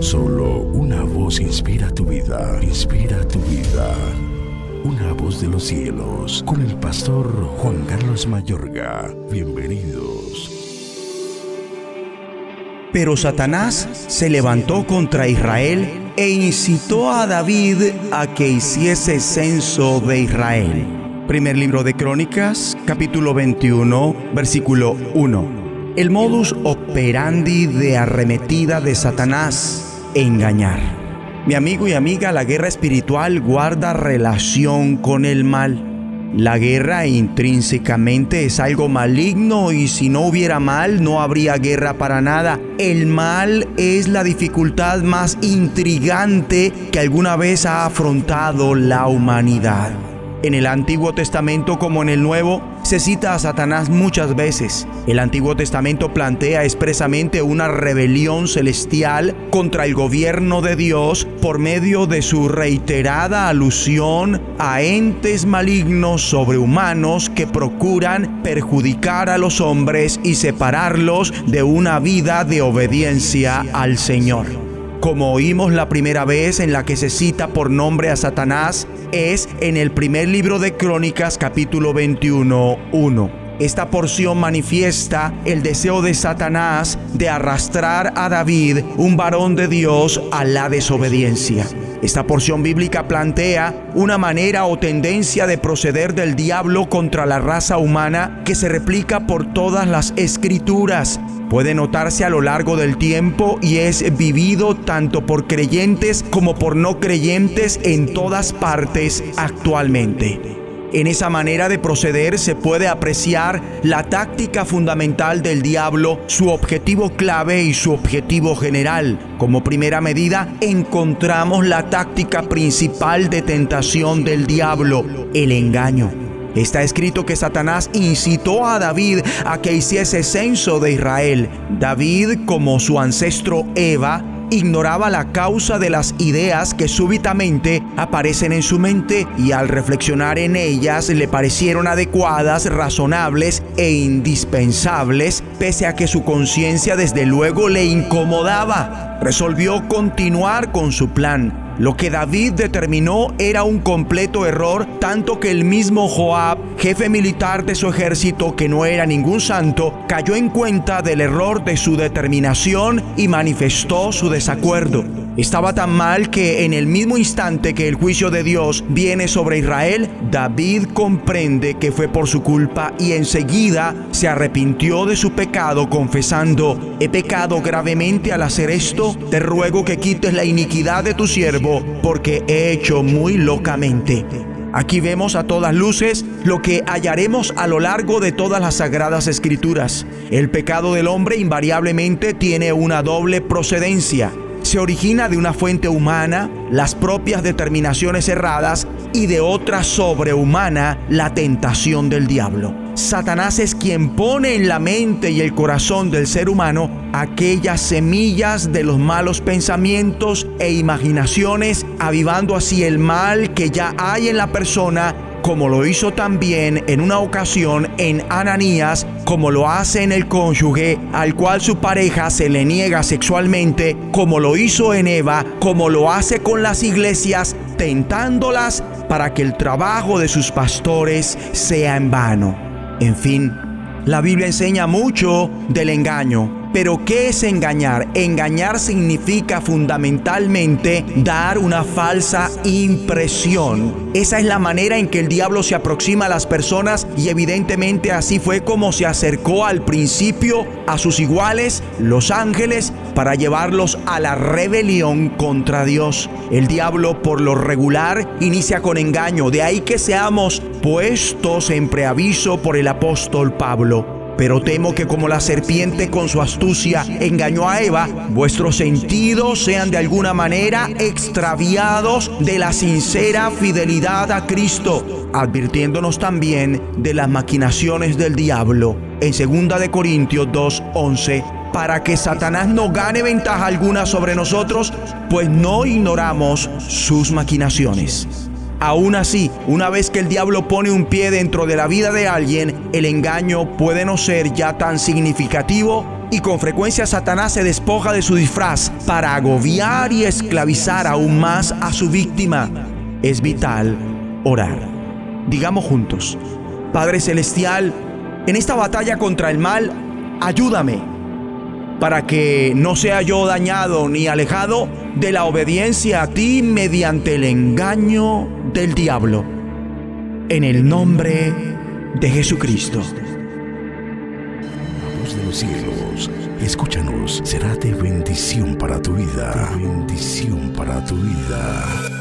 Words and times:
Solo 0.00 0.60
una 0.60 1.02
voz 1.02 1.40
inspira 1.40 1.90
tu 1.90 2.04
vida, 2.04 2.58
inspira 2.62 3.26
tu 3.26 3.38
vida. 3.40 3.94
Una 4.84 5.12
voz 5.12 5.40
de 5.40 5.48
los 5.48 5.64
cielos, 5.64 6.42
con 6.46 6.60
el 6.60 6.76
pastor 6.76 7.26
Juan 7.58 7.84
Carlos 7.86 8.26
Mayorga. 8.26 9.14
Bienvenidos. 9.30 10.50
Pero 12.92 13.16
Satanás 13.16 13.88
se 14.08 14.28
levantó 14.28 14.86
contra 14.86 15.28
Israel 15.28 16.12
e 16.16 16.30
incitó 16.30 17.10
a 17.10 17.26
David 17.26 17.92
a 18.12 18.26
que 18.34 18.48
hiciese 18.48 19.20
censo 19.20 20.00
de 20.00 20.20
Israel. 20.20 20.86
Primer 21.26 21.56
libro 21.56 21.82
de 21.82 21.94
Crónicas, 21.94 22.76
capítulo 22.86 23.34
21, 23.34 24.14
versículo 24.34 24.96
1. 25.14 25.65
El 25.96 26.10
modus 26.10 26.54
operandi 26.62 27.64
de 27.64 27.96
arremetida 27.96 28.82
de 28.82 28.94
Satanás, 28.94 30.02
engañar. 30.14 30.78
Mi 31.46 31.54
amigo 31.54 31.88
y 31.88 31.94
amiga, 31.94 32.32
la 32.32 32.44
guerra 32.44 32.68
espiritual 32.68 33.40
guarda 33.40 33.94
relación 33.94 34.98
con 34.98 35.24
el 35.24 35.44
mal. 35.44 35.82
La 36.36 36.58
guerra 36.58 37.06
intrínsecamente 37.06 38.44
es 38.44 38.60
algo 38.60 38.90
maligno 38.90 39.72
y 39.72 39.88
si 39.88 40.10
no 40.10 40.20
hubiera 40.20 40.60
mal 40.60 41.02
no 41.02 41.22
habría 41.22 41.56
guerra 41.56 41.94
para 41.94 42.20
nada. 42.20 42.60
El 42.76 43.06
mal 43.06 43.66
es 43.78 44.06
la 44.06 44.22
dificultad 44.22 45.02
más 45.02 45.38
intrigante 45.40 46.74
que 46.92 47.00
alguna 47.00 47.36
vez 47.36 47.64
ha 47.64 47.86
afrontado 47.86 48.74
la 48.74 49.06
humanidad. 49.06 49.92
En 50.42 50.52
el 50.52 50.66
Antiguo 50.66 51.14
Testamento 51.14 51.78
como 51.78 52.02
en 52.02 52.10
el 52.10 52.22
Nuevo 52.22 52.75
se 52.86 53.00
cita 53.00 53.34
a 53.34 53.38
Satanás 53.40 53.90
muchas 53.90 54.36
veces. 54.36 54.86
El 55.08 55.18
Antiguo 55.18 55.56
Testamento 55.56 56.14
plantea 56.14 56.62
expresamente 56.62 57.42
una 57.42 57.66
rebelión 57.66 58.46
celestial 58.46 59.34
contra 59.50 59.86
el 59.86 59.94
gobierno 59.94 60.62
de 60.62 60.76
Dios 60.76 61.26
por 61.42 61.58
medio 61.58 62.06
de 62.06 62.22
su 62.22 62.48
reiterada 62.48 63.48
alusión 63.48 64.40
a 64.60 64.82
entes 64.82 65.46
malignos 65.46 66.22
sobrehumanos 66.22 67.28
que 67.28 67.48
procuran 67.48 68.42
perjudicar 68.44 69.30
a 69.30 69.38
los 69.38 69.60
hombres 69.60 70.20
y 70.22 70.36
separarlos 70.36 71.34
de 71.48 71.64
una 71.64 71.98
vida 71.98 72.44
de 72.44 72.62
obediencia 72.62 73.64
al 73.72 73.98
Señor 73.98 74.46
como 75.06 75.32
oímos 75.32 75.72
la 75.72 75.88
primera 75.88 76.24
vez 76.24 76.58
en 76.58 76.72
la 76.72 76.84
que 76.84 76.96
se 76.96 77.10
cita 77.10 77.46
por 77.46 77.70
nombre 77.70 78.10
a 78.10 78.16
Satanás, 78.16 78.85
es 79.12 79.48
en 79.60 79.76
el 79.76 79.90
primer 79.90 80.28
libro 80.28 80.58
de 80.58 80.74
Crónicas 80.76 81.38
capítulo 81.38 81.92
21, 81.92 82.78
1. 82.92 83.45
Esta 83.58 83.90
porción 83.90 84.38
manifiesta 84.38 85.32
el 85.44 85.62
deseo 85.62 86.02
de 86.02 86.12
Satanás 86.12 86.98
de 87.14 87.28
arrastrar 87.30 88.12
a 88.14 88.28
David, 88.28 88.80
un 88.96 89.16
varón 89.16 89.56
de 89.56 89.66
Dios, 89.66 90.20
a 90.30 90.44
la 90.44 90.68
desobediencia. 90.68 91.66
Esta 92.02 92.26
porción 92.26 92.62
bíblica 92.62 93.08
plantea 93.08 93.90
una 93.94 94.18
manera 94.18 94.66
o 94.66 94.78
tendencia 94.78 95.46
de 95.46 95.56
proceder 95.56 96.14
del 96.14 96.36
diablo 96.36 96.90
contra 96.90 97.24
la 97.24 97.38
raza 97.38 97.78
humana 97.78 98.42
que 98.44 98.54
se 98.54 98.68
replica 98.68 99.26
por 99.26 99.54
todas 99.54 99.88
las 99.88 100.12
escrituras 100.16 101.18
puede 101.48 101.74
notarse 101.74 102.24
a 102.24 102.28
lo 102.28 102.40
largo 102.40 102.76
del 102.76 102.96
tiempo 102.98 103.58
y 103.62 103.78
es 103.78 104.16
vivido 104.16 104.74
tanto 104.74 105.26
por 105.26 105.46
creyentes 105.46 106.24
como 106.30 106.56
por 106.56 106.76
no 106.76 106.98
creyentes 107.00 107.78
en 107.82 108.12
todas 108.12 108.52
partes 108.52 109.22
actualmente. 109.36 110.55
En 110.92 111.06
esa 111.06 111.28
manera 111.30 111.68
de 111.68 111.78
proceder 111.78 112.38
se 112.38 112.54
puede 112.54 112.88
apreciar 112.88 113.60
la 113.82 114.04
táctica 114.04 114.64
fundamental 114.64 115.42
del 115.42 115.62
diablo, 115.62 116.20
su 116.26 116.48
objetivo 116.48 117.10
clave 117.10 117.62
y 117.62 117.74
su 117.74 117.92
objetivo 117.92 118.54
general. 118.54 119.18
Como 119.38 119.64
primera 119.64 120.00
medida, 120.00 120.48
encontramos 120.60 121.66
la 121.66 121.90
táctica 121.90 122.42
principal 122.42 123.28
de 123.28 123.42
tentación 123.42 124.24
del 124.24 124.46
diablo, 124.46 125.04
el 125.34 125.52
engaño. 125.52 126.10
Está 126.54 126.82
escrito 126.82 127.26
que 127.26 127.36
Satanás 127.36 127.90
incitó 127.92 128.66
a 128.66 128.78
David 128.78 129.20
a 129.44 129.60
que 129.60 129.74
hiciese 129.74 130.22
censo 130.22 130.80
de 130.80 130.92
Israel. 130.92 131.50
David, 131.78 132.46
como 132.46 132.80
su 132.80 132.98
ancestro 132.98 133.66
Eva, 133.74 134.24
ignoraba 134.50 135.10
la 135.10 135.32
causa 135.32 135.78
de 135.78 135.90
las 135.90 136.14
ideas 136.18 136.74
que 136.74 136.88
súbitamente 136.88 137.82
aparecen 137.96 138.52
en 138.52 138.62
su 138.62 138.78
mente 138.78 139.26
y 139.38 139.52
al 139.52 139.68
reflexionar 139.68 140.38
en 140.38 140.56
ellas 140.56 141.08
le 141.08 141.28
parecieron 141.28 141.86
adecuadas, 141.86 142.66
razonables 142.66 143.62
e 143.76 143.90
indispensables, 143.92 145.42
pese 145.58 145.86
a 145.86 145.94
que 145.94 146.06
su 146.06 146.24
conciencia 146.24 146.96
desde 146.96 147.26
luego 147.26 147.68
le 147.68 147.84
incomodaba. 147.84 149.18
Resolvió 149.20 149.88
continuar 149.88 150.72
con 150.72 150.92
su 150.92 151.08
plan 151.10 151.65
lo 151.78 151.96
que 151.96 152.10
David 152.10 152.52
determinó 152.52 153.34
era 153.38 153.62
un 153.62 153.80
completo 153.80 154.46
error, 154.46 154.86
tanto 154.98 155.40
que 155.40 155.50
el 155.50 155.64
mismo 155.64 156.08
Joab, 156.08 156.58
jefe 156.78 157.08
militar 157.08 157.64
de 157.64 157.74
su 157.74 157.88
ejército, 157.88 158.56
que 158.56 158.68
no 158.68 158.86
era 158.86 159.06
ningún 159.06 159.40
santo, 159.40 160.04
cayó 160.08 160.34
en 160.36 160.48
cuenta 160.48 161.02
del 161.02 161.20
error 161.20 161.64
de 161.64 161.76
su 161.76 161.96
determinación 161.96 163.02
y 163.16 163.28
manifestó 163.28 164.12
su 164.12 164.30
desacuerdo. 164.30 165.25
Estaba 165.36 165.74
tan 165.74 165.90
mal 165.90 166.30
que 166.30 166.64
en 166.64 166.72
el 166.72 166.86
mismo 166.86 167.18
instante 167.18 167.74
que 167.74 167.88
el 167.88 167.94
juicio 167.94 168.30
de 168.30 168.42
Dios 168.42 168.82
viene 168.88 169.28
sobre 169.28 169.58
Israel, 169.58 170.08
David 170.30 170.86
comprende 170.94 171.74
que 171.74 171.92
fue 171.92 172.08
por 172.08 172.26
su 172.26 172.42
culpa 172.42 172.94
y 172.98 173.12
enseguida 173.12 173.94
se 174.12 174.28
arrepintió 174.28 175.04
de 175.04 175.14
su 175.14 175.32
pecado 175.32 175.90
confesando, 175.90 176.96
he 177.00 177.10
pecado 177.10 177.60
gravemente 177.60 178.32
al 178.32 178.40
hacer 178.40 178.70
esto, 178.70 179.14
te 179.30 179.38
ruego 179.38 179.84
que 179.84 179.98
quites 179.98 180.32
la 180.32 180.46
iniquidad 180.46 181.04
de 181.04 181.12
tu 181.12 181.26
siervo 181.26 181.84
porque 182.02 182.42
he 182.48 182.72
hecho 182.72 183.02
muy 183.02 183.36
locamente. 183.36 184.24
Aquí 184.72 185.00
vemos 185.00 185.36
a 185.36 185.44
todas 185.44 185.74
luces 185.74 186.24
lo 186.44 186.62
que 186.62 186.82
hallaremos 186.86 187.52
a 187.58 187.66
lo 187.66 187.78
largo 187.78 188.20
de 188.20 188.32
todas 188.32 188.62
las 188.62 188.76
sagradas 188.76 189.26
escrituras. 189.26 190.06
El 190.30 190.48
pecado 190.48 190.94
del 190.94 191.08
hombre 191.08 191.36
invariablemente 191.36 192.32
tiene 192.32 192.72
una 192.72 193.02
doble 193.02 193.42
procedencia 193.42 194.32
origina 194.78 195.28
de 195.28 195.36
una 195.36 195.52
fuente 195.52 195.88
humana, 195.88 196.50
las 196.70 196.94
propias 196.94 197.42
determinaciones 197.42 198.28
erradas, 198.28 198.86
y 199.12 199.26
de 199.26 199.40
otra 199.40 199.82
sobrehumana, 199.82 200.98
la 201.08 201.34
tentación 201.34 202.08
del 202.08 202.26
diablo. 202.26 202.74
Satanás 202.94 203.58
es 203.58 203.74
quien 203.74 204.16
pone 204.16 204.54
en 204.54 204.68
la 204.68 204.78
mente 204.78 205.30
y 205.30 205.40
el 205.40 205.54
corazón 205.54 206.10
del 206.10 206.26
ser 206.26 206.48
humano 206.48 206.90
aquellas 207.12 207.80
semillas 207.80 208.72
de 208.72 208.84
los 208.84 208.98
malos 208.98 209.40
pensamientos 209.40 210.46
e 210.58 210.72
imaginaciones, 210.72 211.84
avivando 211.98 212.56
así 212.56 212.84
el 212.84 212.98
mal 212.98 213.52
que 213.52 213.70
ya 213.70 213.94
hay 213.98 214.28
en 214.28 214.38
la 214.38 214.50
persona 214.50 215.14
como 215.46 215.68
lo 215.68 215.86
hizo 215.86 216.12
también 216.12 216.82
en 216.88 217.00
una 217.00 217.20
ocasión 217.20 217.88
en 217.98 218.24
Ananías, 218.30 219.06
como 219.26 219.50
lo 219.50 219.68
hace 219.68 220.04
en 220.04 220.12
el 220.12 220.28
cónyuge 220.28 220.98
al 221.12 221.34
cual 221.34 221.60
su 221.60 221.78
pareja 221.78 222.30
se 222.30 222.48
le 222.48 222.64
niega 222.64 223.02
sexualmente, 223.02 223.96
como 224.12 224.38
lo 224.38 224.56
hizo 224.56 224.94
en 224.94 225.08
Eva, 225.08 225.44
como 225.58 225.88
lo 225.90 226.12
hace 226.12 226.38
con 226.38 226.62
las 226.62 226.84
iglesias, 226.84 227.56
tentándolas 227.76 228.84
para 229.08 229.34
que 229.34 229.42
el 229.42 229.56
trabajo 229.56 230.20
de 230.20 230.28
sus 230.28 230.52
pastores 230.52 231.36
sea 231.50 231.96
en 231.96 232.08
vano. 232.08 232.56
En 233.00 233.16
fin, 233.16 233.52
la 234.04 234.20
Biblia 234.20 234.46
enseña 234.46 234.86
mucho 234.86 235.50
del 235.70 235.88
engaño, 235.88 236.65
pero 236.76 237.02
¿qué 237.06 237.30
es 237.30 237.42
engañar? 237.42 238.06
Engañar 238.12 238.78
significa 238.78 239.62
fundamentalmente 239.62 241.06
dar 241.16 241.56
una 241.56 241.84
falsa 241.84 242.50
impresión. 242.64 244.10
Esa 244.12 244.40
es 244.40 244.44
la 244.44 244.58
manera 244.58 244.98
en 244.98 245.08
que 245.08 245.20
el 245.20 245.28
diablo 245.28 245.62
se 245.62 245.74
aproxima 245.74 246.26
a 246.26 246.28
las 246.28 246.44
personas 246.44 247.06
y 247.16 247.30
evidentemente 247.30 248.12
así 248.12 248.38
fue 248.38 248.62
como 248.62 248.92
se 248.92 249.06
acercó 249.06 249.64
al 249.64 249.86
principio 249.86 250.66
a 250.86 250.98
sus 250.98 251.18
iguales, 251.18 251.82
los 251.98 252.30
ángeles, 252.30 252.92
para 253.14 253.36
llevarlos 253.36 253.98
a 254.04 254.20
la 254.20 254.34
rebelión 254.34 255.30
contra 255.30 255.86
Dios. 255.86 256.28
El 256.50 256.66
diablo 256.66 257.22
por 257.22 257.40
lo 257.40 257.54
regular 257.54 258.36
inicia 258.40 258.82
con 258.82 258.98
engaño, 258.98 259.48
de 259.48 259.62
ahí 259.62 259.80
que 259.80 259.96
seamos 259.96 260.60
puestos 260.82 261.70
en 261.70 261.88
preaviso 261.88 262.60
por 262.60 262.76
el 262.76 262.88
apóstol 262.88 263.54
Pablo. 263.54 264.15
Pero 264.36 264.60
temo 264.60 264.94
que 264.94 265.06
como 265.06 265.28
la 265.28 265.40
serpiente 265.40 266.10
con 266.10 266.28
su 266.28 266.42
astucia 266.42 267.04
engañó 267.20 267.68
a 267.68 267.80
Eva, 267.80 268.08
vuestros 268.30 268.76
sentidos 268.76 269.64
sean 269.64 269.90
de 269.90 269.98
alguna 269.98 270.34
manera 270.34 270.88
extraviados 270.98 272.30
de 272.40 272.58
la 272.58 272.72
sincera 272.72 273.50
fidelidad 273.50 274.30
a 274.30 274.46
Cristo, 274.46 275.28
advirtiéndonos 275.32 276.18
también 276.18 276.82
de 276.98 277.14
las 277.14 277.28
maquinaciones 277.28 278.16
del 278.16 278.34
diablo. 278.34 278.96
En 279.20 279.32
2 279.68 279.80
de 279.80 279.90
Corintios 279.90 280.48
2:11 280.52 281.44
para 281.72 282.02
que 282.02 282.16
Satanás 282.16 282.68
no 282.68 282.90
gane 282.90 283.22
ventaja 283.22 283.66
alguna 283.66 284.06
sobre 284.06 284.34
nosotros, 284.34 284.92
pues 285.28 285.48
no 285.48 285.84
ignoramos 285.84 286.70
sus 286.88 287.32
maquinaciones. 287.32 288.45
Aún 288.78 289.14
así, 289.14 289.50
una 289.66 289.88
vez 289.88 290.10
que 290.10 290.18
el 290.18 290.28
diablo 290.28 290.68
pone 290.68 290.90
un 290.90 291.06
pie 291.06 291.30
dentro 291.30 291.66
de 291.66 291.76
la 291.76 291.86
vida 291.86 292.12
de 292.12 292.28
alguien, 292.28 292.90
el 292.92 293.06
engaño 293.06 293.76
puede 293.76 294.04
no 294.04 294.18
ser 294.18 294.52
ya 294.52 294.76
tan 294.76 294.98
significativo 294.98 296.04
y 296.30 296.40
con 296.40 296.60
frecuencia 296.60 297.06
Satanás 297.06 297.52
se 297.52 297.64
despoja 297.64 298.12
de 298.12 298.20
su 298.20 298.34
disfraz 298.34 298.90
para 299.06 299.34
agobiar 299.34 300.12
y 300.12 300.24
esclavizar 300.24 301.06
aún 301.06 301.40
más 301.40 301.72
a 301.80 301.92
su 301.92 302.10
víctima. 302.10 302.70
Es 303.22 303.40
vital 303.40 303.96
orar. 304.44 304.78
Digamos 305.48 305.84
juntos, 305.84 306.36
Padre 306.92 307.20
Celestial, 307.20 307.94
en 308.46 308.56
esta 308.56 308.74
batalla 308.74 309.16
contra 309.16 309.50
el 309.50 309.58
mal, 309.58 309.90
ayúdame 310.40 311.15
para 312.00 312.26
que 312.26 312.72
no 312.74 312.96
sea 312.96 313.22
yo 313.22 313.46
dañado 313.46 314.08
ni 314.08 314.26
alejado 314.26 314.88
de 315.14 315.32
la 315.32 315.44
obediencia 315.44 316.22
a 316.22 316.26
ti 316.28 316.62
mediante 316.62 317.36
el 317.36 317.44
engaño 317.44 318.48
del 318.72 318.94
diablo. 318.94 319.44
En 320.48 320.64
el 320.64 320.86
nombre 320.86 321.52
de 322.20 322.30
Jesucristo. 322.30 323.00
La 325.02 325.20
voz 325.20 325.36
de 325.36 325.44
los 325.44 325.56
cielos, 325.56 326.30
escúchanos, 326.60 327.40
será 327.44 327.74
de 327.76 327.94
bendición 327.94 328.76
para 328.76 329.00
tu 329.00 329.14
vida. 329.14 329.70
De 329.70 329.84
bendición 329.84 330.72
para 330.76 331.04
tu 331.04 331.16
vida. 331.16 332.15